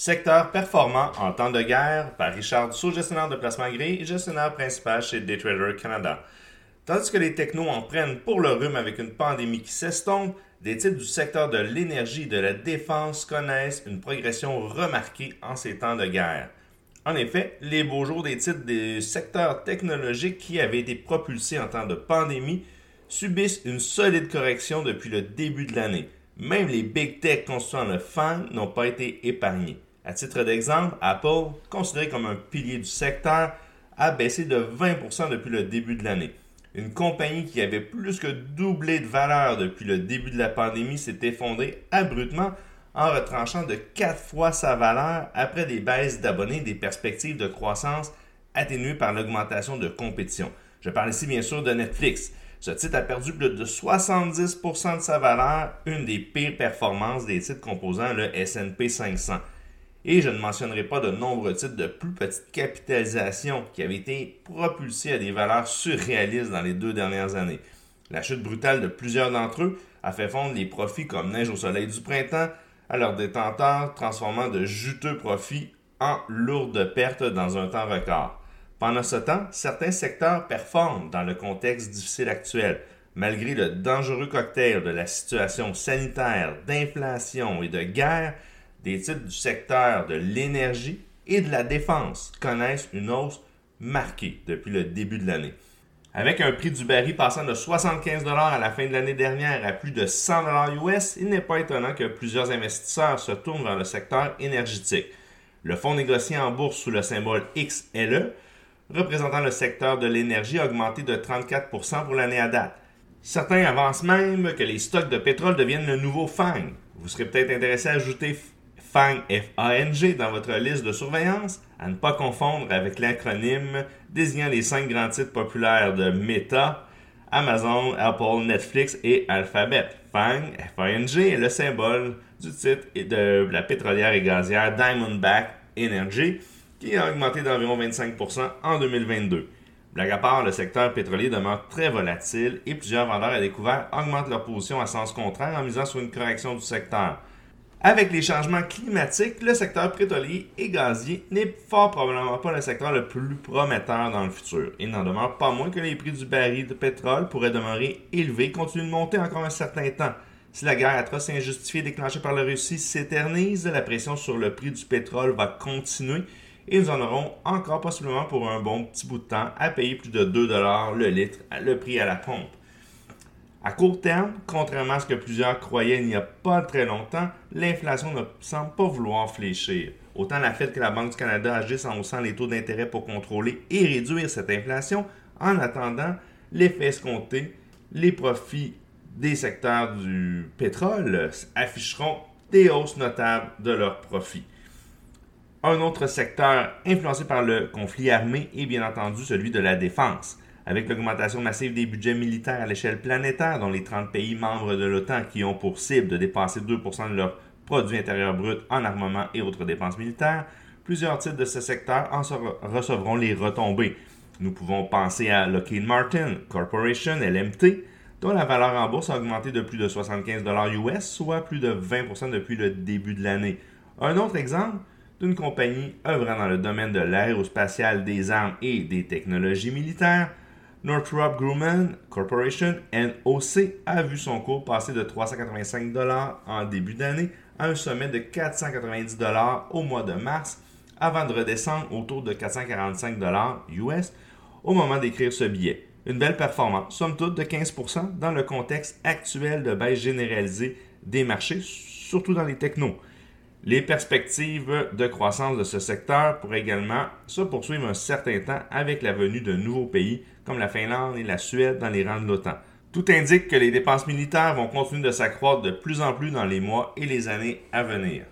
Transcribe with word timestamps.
Secteur 0.00 0.50
performant 0.50 1.12
en 1.18 1.30
temps 1.30 1.50
de 1.50 1.60
guerre 1.60 2.16
par 2.16 2.32
Richard 2.32 2.70
Dussault, 2.70 2.90
gestionnaire 2.90 3.28
de 3.28 3.36
placement 3.36 3.70
gris 3.70 3.98
et 4.00 4.06
gestionnaire 4.06 4.54
principal 4.54 5.02
chez 5.02 5.20
Daytrader 5.20 5.76
Canada. 5.76 6.24
Tandis 6.86 7.10
que 7.10 7.18
les 7.18 7.34
technos 7.34 7.68
en 7.68 7.82
prennent 7.82 8.18
pour 8.20 8.40
le 8.40 8.48
rhume 8.48 8.76
avec 8.76 8.98
une 8.98 9.10
pandémie 9.10 9.60
qui 9.60 9.70
s'estompe, 9.70 10.34
des 10.62 10.78
titres 10.78 10.96
du 10.96 11.04
secteur 11.04 11.50
de 11.50 11.58
l'énergie 11.58 12.22
et 12.22 12.26
de 12.26 12.38
la 12.38 12.54
défense 12.54 13.26
connaissent 13.26 13.82
une 13.84 14.00
progression 14.00 14.66
remarquée 14.68 15.34
en 15.42 15.54
ces 15.54 15.76
temps 15.76 15.96
de 15.96 16.06
guerre. 16.06 16.48
En 17.04 17.14
effet, 17.14 17.58
les 17.60 17.84
beaux 17.84 18.06
jours 18.06 18.22
des 18.22 18.38
titres 18.38 18.64
des 18.64 19.02
secteurs 19.02 19.64
technologiques 19.64 20.38
qui 20.38 20.60
avaient 20.60 20.80
été 20.80 20.94
propulsés 20.94 21.58
en 21.58 21.68
temps 21.68 21.86
de 21.86 21.94
pandémie 21.94 22.64
subissent 23.06 23.60
une 23.66 23.80
solide 23.80 24.32
correction 24.32 24.82
depuis 24.82 25.10
le 25.10 25.20
début 25.20 25.66
de 25.66 25.76
l'année. 25.76 26.08
Même 26.38 26.68
les 26.68 26.84
big 26.84 27.20
tech 27.20 27.44
constituant 27.44 27.84
le 27.84 27.98
FANG 27.98 28.50
n'ont 28.50 28.66
pas 28.66 28.86
été 28.86 29.28
épargnés. 29.28 29.78
À 30.02 30.14
titre 30.14 30.44
d'exemple, 30.44 30.96
Apple, 31.02 31.52
considéré 31.68 32.08
comme 32.08 32.24
un 32.24 32.34
pilier 32.34 32.78
du 32.78 32.84
secteur, 32.84 33.52
a 33.98 34.10
baissé 34.10 34.46
de 34.46 34.56
20% 34.56 35.28
depuis 35.28 35.50
le 35.50 35.64
début 35.64 35.94
de 35.94 36.04
l'année. 36.04 36.34
Une 36.74 36.94
compagnie 36.94 37.44
qui 37.44 37.60
avait 37.60 37.80
plus 37.80 38.18
que 38.18 38.28
doublé 38.28 39.00
de 39.00 39.06
valeur 39.06 39.58
depuis 39.58 39.84
le 39.84 39.98
début 39.98 40.30
de 40.30 40.38
la 40.38 40.48
pandémie 40.48 40.96
s'est 40.96 41.18
effondrée 41.22 41.84
abruptement 41.90 42.52
en 42.94 43.10
retranchant 43.10 43.64
de 43.64 43.74
4 43.74 44.18
fois 44.18 44.52
sa 44.52 44.74
valeur 44.74 45.28
après 45.34 45.66
des 45.66 45.80
baisses 45.80 46.20
d'abonnés 46.20 46.58
et 46.58 46.60
des 46.60 46.74
perspectives 46.74 47.36
de 47.36 47.46
croissance 47.46 48.12
atténuées 48.54 48.94
par 48.94 49.12
l'augmentation 49.12 49.76
de 49.76 49.88
compétition. 49.88 50.50
Je 50.80 50.88
parle 50.88 51.10
ici 51.10 51.26
bien 51.26 51.42
sûr 51.42 51.62
de 51.62 51.72
Netflix. 51.72 52.32
Ce 52.58 52.70
titre 52.70 52.96
a 52.96 53.02
perdu 53.02 53.32
plus 53.32 53.50
de 53.50 53.64
70% 53.64 54.96
de 54.96 55.02
sa 55.02 55.18
valeur, 55.18 55.74
une 55.84 56.06
des 56.06 56.18
pires 56.18 56.56
performances 56.56 57.26
des 57.26 57.40
titres 57.40 57.60
composant 57.60 58.14
le 58.14 58.30
SP 58.34 58.88
500. 58.88 59.40
Et 60.04 60.22
je 60.22 60.30
ne 60.30 60.38
mentionnerai 60.38 60.84
pas 60.84 61.00
de 61.00 61.10
nombreux 61.10 61.54
titres 61.54 61.76
de 61.76 61.86
plus 61.86 62.12
petite 62.12 62.50
capitalisation 62.52 63.64
qui 63.72 63.82
avaient 63.82 63.96
été 63.96 64.40
propulsés 64.44 65.12
à 65.12 65.18
des 65.18 65.30
valeurs 65.30 65.68
surréalistes 65.68 66.50
dans 66.50 66.62
les 66.62 66.72
deux 66.72 66.94
dernières 66.94 67.34
années. 67.34 67.60
La 68.10 68.22
chute 68.22 68.42
brutale 68.42 68.80
de 68.80 68.88
plusieurs 68.88 69.30
d'entre 69.30 69.62
eux 69.62 69.78
a 70.02 70.12
fait 70.12 70.28
fondre 70.28 70.54
les 70.54 70.64
profits 70.64 71.06
comme 71.06 71.32
neige 71.32 71.50
au 71.50 71.56
soleil 71.56 71.86
du 71.86 72.00
printemps 72.00 72.48
à 72.88 72.96
leurs 72.96 73.14
détenteurs, 73.14 73.94
transformant 73.94 74.48
de 74.48 74.64
juteux 74.64 75.18
profits 75.18 75.72
en 76.00 76.18
lourdes 76.28 76.92
pertes 76.94 77.22
dans 77.22 77.58
un 77.58 77.68
temps 77.68 77.86
record. 77.86 78.42
Pendant 78.78 79.02
ce 79.02 79.16
temps, 79.16 79.46
certains 79.50 79.92
secteurs 79.92 80.48
performent 80.48 81.10
dans 81.10 81.22
le 81.22 81.34
contexte 81.34 81.90
difficile 81.90 82.30
actuel, 82.30 82.80
malgré 83.14 83.54
le 83.54 83.68
dangereux 83.68 84.26
cocktail 84.26 84.82
de 84.82 84.90
la 84.90 85.06
situation 85.06 85.74
sanitaire, 85.74 86.56
d'inflation 86.66 87.62
et 87.62 87.68
de 87.68 87.82
guerre 87.82 88.34
des 88.84 89.00
titres 89.00 89.24
du 89.24 89.34
secteur 89.34 90.06
de 90.06 90.14
l'énergie 90.14 91.00
et 91.26 91.40
de 91.40 91.50
la 91.50 91.62
défense 91.62 92.32
connaissent 92.40 92.88
une 92.92 93.10
hausse 93.10 93.40
marquée 93.78 94.42
depuis 94.46 94.70
le 94.70 94.84
début 94.84 95.18
de 95.18 95.26
l'année. 95.26 95.54
Avec 96.12 96.40
un 96.40 96.50
prix 96.50 96.72
du 96.72 96.84
baril 96.84 97.14
passant 97.14 97.44
de 97.44 97.54
75 97.54 98.26
à 98.26 98.58
la 98.58 98.70
fin 98.72 98.86
de 98.86 98.92
l'année 98.92 99.14
dernière 99.14 99.64
à 99.64 99.72
plus 99.72 99.92
de 99.92 100.06
100 100.06 100.72
US, 100.84 101.16
il 101.20 101.28
n'est 101.28 101.40
pas 101.40 101.60
étonnant 101.60 101.94
que 101.94 102.08
plusieurs 102.08 102.50
investisseurs 102.50 103.20
se 103.20 103.30
tournent 103.30 103.62
vers 103.62 103.76
le 103.76 103.84
secteur 103.84 104.34
énergétique. 104.40 105.06
Le 105.62 105.76
fonds 105.76 105.94
négocié 105.94 106.36
en 106.36 106.50
bourse 106.50 106.78
sous 106.78 106.90
le 106.90 107.02
symbole 107.02 107.44
XLE, 107.56 108.32
représentant 108.92 109.40
le 109.40 109.52
secteur 109.52 109.98
de 109.98 110.08
l'énergie, 110.08 110.58
a 110.58 110.64
augmenté 110.64 111.02
de 111.02 111.14
34% 111.14 112.06
pour 112.06 112.14
l'année 112.14 112.40
à 112.40 112.48
date. 112.48 112.74
Certains 113.22 113.64
avancent 113.64 114.02
même 114.02 114.54
que 114.54 114.64
les 114.64 114.78
stocks 114.78 115.10
de 115.10 115.18
pétrole 115.18 115.54
deviennent 115.54 115.86
le 115.86 115.96
nouveau 115.96 116.26
FANG. 116.26 116.72
Vous 116.96 117.08
serez 117.08 117.26
peut-être 117.26 117.50
intéressé 117.50 117.88
à 117.88 117.92
ajouter 117.92 118.36
FANG, 118.92 119.22
F-A-N-G, 119.30 120.14
dans 120.14 120.32
votre 120.32 120.52
liste 120.58 120.84
de 120.84 120.90
surveillance, 120.90 121.62
à 121.78 121.86
ne 121.86 121.94
pas 121.94 122.12
confondre 122.12 122.66
avec 122.70 122.98
l'acronyme 122.98 123.84
désignant 124.08 124.48
les 124.48 124.62
cinq 124.62 124.88
grands 124.88 125.08
titres 125.08 125.32
populaires 125.32 125.94
de 125.94 126.10
Meta, 126.10 126.88
Amazon, 127.30 127.94
Apple, 127.96 128.46
Netflix 128.46 128.98
et 129.04 129.26
Alphabet. 129.28 129.86
FANG, 130.10 130.56
F-A-N-G, 130.74 131.30
est 131.30 131.36
le 131.36 131.48
symbole 131.48 132.16
du 132.40 132.50
titre 132.50 132.88
de 132.96 133.48
la 133.52 133.62
pétrolière 133.62 134.12
et 134.12 134.22
gazière 134.22 134.74
Diamondback 134.74 135.50
Energy, 135.78 136.40
qui 136.80 136.96
a 136.96 137.12
augmenté 137.12 137.42
d'environ 137.42 137.78
25% 137.78 138.40
en 138.64 138.78
2022. 138.80 139.48
Blague 139.92 140.10
à 140.10 140.18
part, 140.18 140.44
le 140.44 140.50
secteur 140.50 140.92
pétrolier 140.92 141.30
demeure 141.30 141.68
très 141.68 141.90
volatile 141.90 142.60
et 142.66 142.74
plusieurs 142.74 143.06
vendeurs 143.06 143.30
à 143.30 143.40
découvert 143.40 143.86
augmentent 143.92 144.28
leur 144.28 144.44
position 144.44 144.80
à 144.80 144.86
sens 144.86 145.12
contraire 145.12 145.56
en 145.56 145.62
misant 145.62 145.84
sur 145.84 146.00
une 146.00 146.10
correction 146.10 146.56
du 146.56 146.60
secteur. 146.60 147.20
Avec 147.82 148.12
les 148.12 148.20
changements 148.20 148.62
climatiques, 148.62 149.40
le 149.40 149.54
secteur 149.54 149.90
pétrolier 149.92 150.50
et 150.58 150.68
gazier 150.68 151.24
n'est 151.30 151.54
fort 151.66 151.90
probablement 151.90 152.36
pas 152.36 152.52
le 152.52 152.60
secteur 152.60 152.92
le 152.92 153.08
plus 153.08 153.36
prometteur 153.36 154.10
dans 154.10 154.24
le 154.24 154.30
futur. 154.30 154.72
Il 154.78 154.90
n'en 154.90 155.02
demeure 155.02 155.38
pas 155.38 155.50
moins 155.50 155.70
que 155.70 155.80
les 155.80 155.96
prix 155.96 156.12
du 156.12 156.26
baril 156.26 156.66
de 156.66 156.74
pétrole 156.74 157.30
pourraient 157.30 157.50
demeurer 157.50 158.06
élevés 158.12 158.44
et 158.44 158.52
continuer 158.52 158.84
de 158.84 158.90
monter 158.90 159.16
encore 159.16 159.46
un 159.46 159.50
certain 159.50 159.88
temps. 159.88 160.12
Si 160.52 160.66
la 160.66 160.76
guerre 160.76 160.98
atroce 160.98 161.30
et 161.30 161.38
injustifiée 161.38 161.80
déclenchée 161.80 162.20
par 162.20 162.34
la 162.34 162.42
Russie 162.42 162.78
s'éternise, 162.78 163.66
la 163.66 163.80
pression 163.80 164.14
sur 164.14 164.36
le 164.36 164.54
prix 164.54 164.72
du 164.72 164.84
pétrole 164.84 165.30
va 165.30 165.46
continuer 165.46 166.24
et 166.68 166.78
nous 166.78 166.90
en 166.90 167.00
aurons 167.00 167.32
encore 167.46 167.80
possiblement 167.80 168.26
pour 168.26 168.50
un 168.50 168.60
bon 168.60 168.84
petit 168.84 169.06
bout 169.06 169.16
de 169.16 169.24
temps 169.24 169.52
à 169.56 169.70
payer 169.70 169.94
plus 169.94 170.10
de 170.10 170.24
2 170.24 170.48
le 170.96 171.08
litre, 171.08 171.38
le 171.62 171.78
prix 171.78 171.98
à 171.98 172.04
la 172.04 172.16
pompe. 172.16 172.50
À 173.62 173.72
court 173.72 174.00
terme, 174.00 174.32
contrairement 174.46 174.94
à 174.94 175.00
ce 175.00 175.06
que 175.06 175.14
plusieurs 175.14 175.60
croyaient 175.60 176.00
il 176.00 176.06
n'y 176.06 176.14
a 176.14 176.22
pas 176.22 176.62
très 176.62 176.86
longtemps, 176.86 177.28
l'inflation 177.52 178.14
ne 178.14 178.22
semble 178.40 178.74
pas 178.74 178.88
vouloir 178.88 179.30
fléchir. 179.30 179.92
Autant 180.14 180.38
la 180.38 180.54
Fed 180.54 180.72
que 180.72 180.80
la 180.80 180.90
Banque 180.90 181.10
du 181.10 181.16
Canada 181.16 181.56
agissent 181.56 181.84
en 181.84 181.98
haussant 181.98 182.20
les 182.20 182.34
taux 182.34 182.46
d'intérêt 182.46 182.88
pour 182.88 183.04
contrôler 183.04 183.62
et 183.68 183.84
réduire 183.84 184.30
cette 184.30 184.48
inflation. 184.48 185.04
En 185.38 185.58
attendant, 185.58 186.14
l'effet 186.52 186.86
escompté, 186.86 187.54
les 187.92 188.12
profits 188.12 188.74
des 189.16 189.34
secteurs 189.34 189.94
du 189.94 190.48
pétrole 190.56 191.30
afficheront 191.54 192.16
des 192.50 192.70
hausses 192.70 192.96
notables 192.96 193.50
de 193.58 193.72
leurs 193.72 194.00
profits. 194.00 194.44
Un 195.62 195.78
autre 195.82 196.06
secteur 196.06 196.72
influencé 196.86 197.24
par 197.24 197.42
le 197.42 197.66
conflit 197.66 198.10
armé 198.10 198.48
est 198.56 198.64
bien 198.64 198.82
entendu 198.86 199.22
celui 199.22 199.50
de 199.50 199.60
la 199.60 199.76
défense. 199.76 200.38
Avec 200.66 200.88
l'augmentation 200.88 201.40
massive 201.40 201.72
des 201.74 201.86
budgets 201.86 202.14
militaires 202.14 202.60
à 202.60 202.66
l'échelle 202.66 203.00
planétaire, 203.00 203.58
dont 203.58 203.70
les 203.70 203.82
30 203.82 204.12
pays 204.12 204.34
membres 204.34 204.76
de 204.76 204.84
l'OTAN 204.84 205.22
qui 205.30 205.42
ont 205.42 205.54
pour 205.54 205.78
cible 205.78 206.08
de 206.08 206.16
dépasser 206.16 206.60
2% 206.60 207.10
de 207.10 207.14
leur 207.14 207.38
produit 207.66 207.98
intérieur 207.98 208.34
brut 208.34 208.60
en 208.68 208.84
armement 208.84 209.26
et 209.32 209.42
autres 209.42 209.64
dépenses 209.64 209.96
militaires, 209.96 210.44
plusieurs 210.84 211.18
titres 211.18 211.36
de 211.36 211.44
ce 211.44 211.60
secteur 211.60 212.08
en 212.12 212.22
recevront 212.68 213.16
les 213.16 213.32
retombées. 213.34 213.96
Nous 214.40 214.52
pouvons 214.52 214.84
penser 214.84 215.30
à 215.30 215.46
Lockheed 215.46 215.86
Martin 215.86 216.34
Corporation, 216.48 217.16
LMT, 217.16 217.84
dont 218.20 218.32
la 218.32 218.44
valeur 218.44 218.74
en 218.74 218.88
bourse 218.88 219.10
a 219.10 219.16
augmenté 219.16 219.52
de 219.52 219.60
plus 219.60 219.78
de 219.78 219.88
75 219.88 220.44
US, 220.74 221.04
soit 221.04 221.44
plus 221.44 221.58
de 221.58 221.72
20% 221.72 222.30
depuis 222.30 222.56
le 222.56 222.70
début 222.70 223.14
de 223.14 223.22
l'année. 223.22 223.58
Un 224.00 224.16
autre 224.16 224.36
exemple 224.36 224.78
d'une 225.20 225.34
compagnie 225.34 225.94
œuvrant 226.06 226.38
dans 226.38 226.48
le 226.48 226.58
domaine 226.58 226.92
de 226.92 227.00
l'aérospatial, 227.00 228.04
des 228.04 228.30
armes 228.30 228.54
et 228.62 228.80
des 228.80 229.06
technologies 229.06 229.70
militaires, 229.70 230.30
Northrop 230.82 231.36
Grumman 231.36 231.96
Corporation, 232.08 232.76
NOC, 232.94 233.74
a 233.84 234.02
vu 234.02 234.16
son 234.16 234.40
cours 234.40 234.64
passer 234.64 234.94
de 234.94 235.02
385 235.02 235.92
en 236.46 236.64
début 236.64 236.94
d'année 236.94 237.28
à 237.58 237.66
un 237.66 237.74
sommet 237.74 238.08
de 238.08 238.18
490 238.18 239.18
au 239.72 239.82
mois 239.82 240.02
de 240.02 240.14
mars, 240.14 240.62
avant 240.98 241.26
de 241.26 241.34
redescendre 241.34 241.92
autour 241.92 242.22
de 242.22 242.32
445 242.32 243.18
US 243.68 244.12
au 244.64 244.72
moment 244.72 244.96
d'écrire 244.96 245.30
ce 245.34 245.44
billet. 245.44 245.86
Une 246.06 246.18
belle 246.18 246.38
performance, 246.38 246.96
somme 246.96 247.14
toute 247.14 247.36
de 247.36 247.42
15% 247.42 248.18
dans 248.18 248.32
le 248.32 248.42
contexte 248.42 248.98
actuel 249.04 249.62
de 249.62 249.74
baisse 249.74 250.00
généralisée 250.00 250.78
des 251.02 251.24
marchés, 251.24 251.60
surtout 251.60 252.32
dans 252.32 252.44
les 252.44 252.56
technos. 252.56 252.96
Les 253.62 253.82
perspectives 253.82 254.88
de 254.94 255.06
croissance 255.06 255.58
de 255.58 255.64
ce 255.64 255.78
secteur 255.78 256.40
pourraient 256.40 256.60
également 256.60 257.06
se 257.26 257.42
poursuivre 257.42 257.86
un 257.86 257.94
certain 257.94 258.40
temps 258.40 258.60
avec 258.70 259.02
la 259.02 259.12
venue 259.12 259.42
de 259.42 259.52
nouveaux 259.52 259.86
pays 259.86 260.24
comme 260.46 260.58
la 260.58 260.68
Finlande 260.68 261.18
et 261.18 261.22
la 261.22 261.36
Suède 261.36 261.78
dans 261.78 261.90
les 261.90 262.02
rangs 262.02 262.22
de 262.22 262.26
l'OTAN. 262.26 262.54
Tout 262.90 263.04
indique 263.10 263.48
que 263.48 263.56
les 263.56 263.70
dépenses 263.70 264.06
militaires 264.06 264.54
vont 264.54 264.66
continuer 264.66 265.02
de 265.02 265.10
s'accroître 265.10 265.60
de 265.60 265.70
plus 265.70 266.00
en 266.00 266.14
plus 266.14 266.30
dans 266.30 266.46
les 266.46 266.60
mois 266.60 266.94
et 266.96 267.04
les 267.04 267.28
années 267.28 267.60
à 267.70 267.82
venir. 267.82 268.24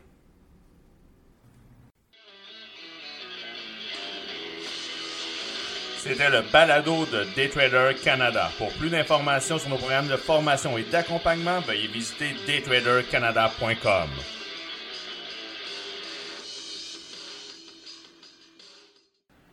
C'était 5.99 6.31
le 6.31 6.43
balado 6.51 7.05
de 7.07 7.27
Daytrader 7.37 7.95
Canada. 8.03 8.51
Pour 8.57 8.73
plus 8.73 8.89
d'informations 8.89 9.59
sur 9.59 9.69
nos 9.69 9.77
programmes 9.77 10.09
de 10.09 10.17
formation 10.17 10.79
et 10.79 10.85
d'accompagnement, 10.85 11.61
veuillez 11.61 11.89
visiter 11.89 12.35
daytradercanada.com. 12.47 14.09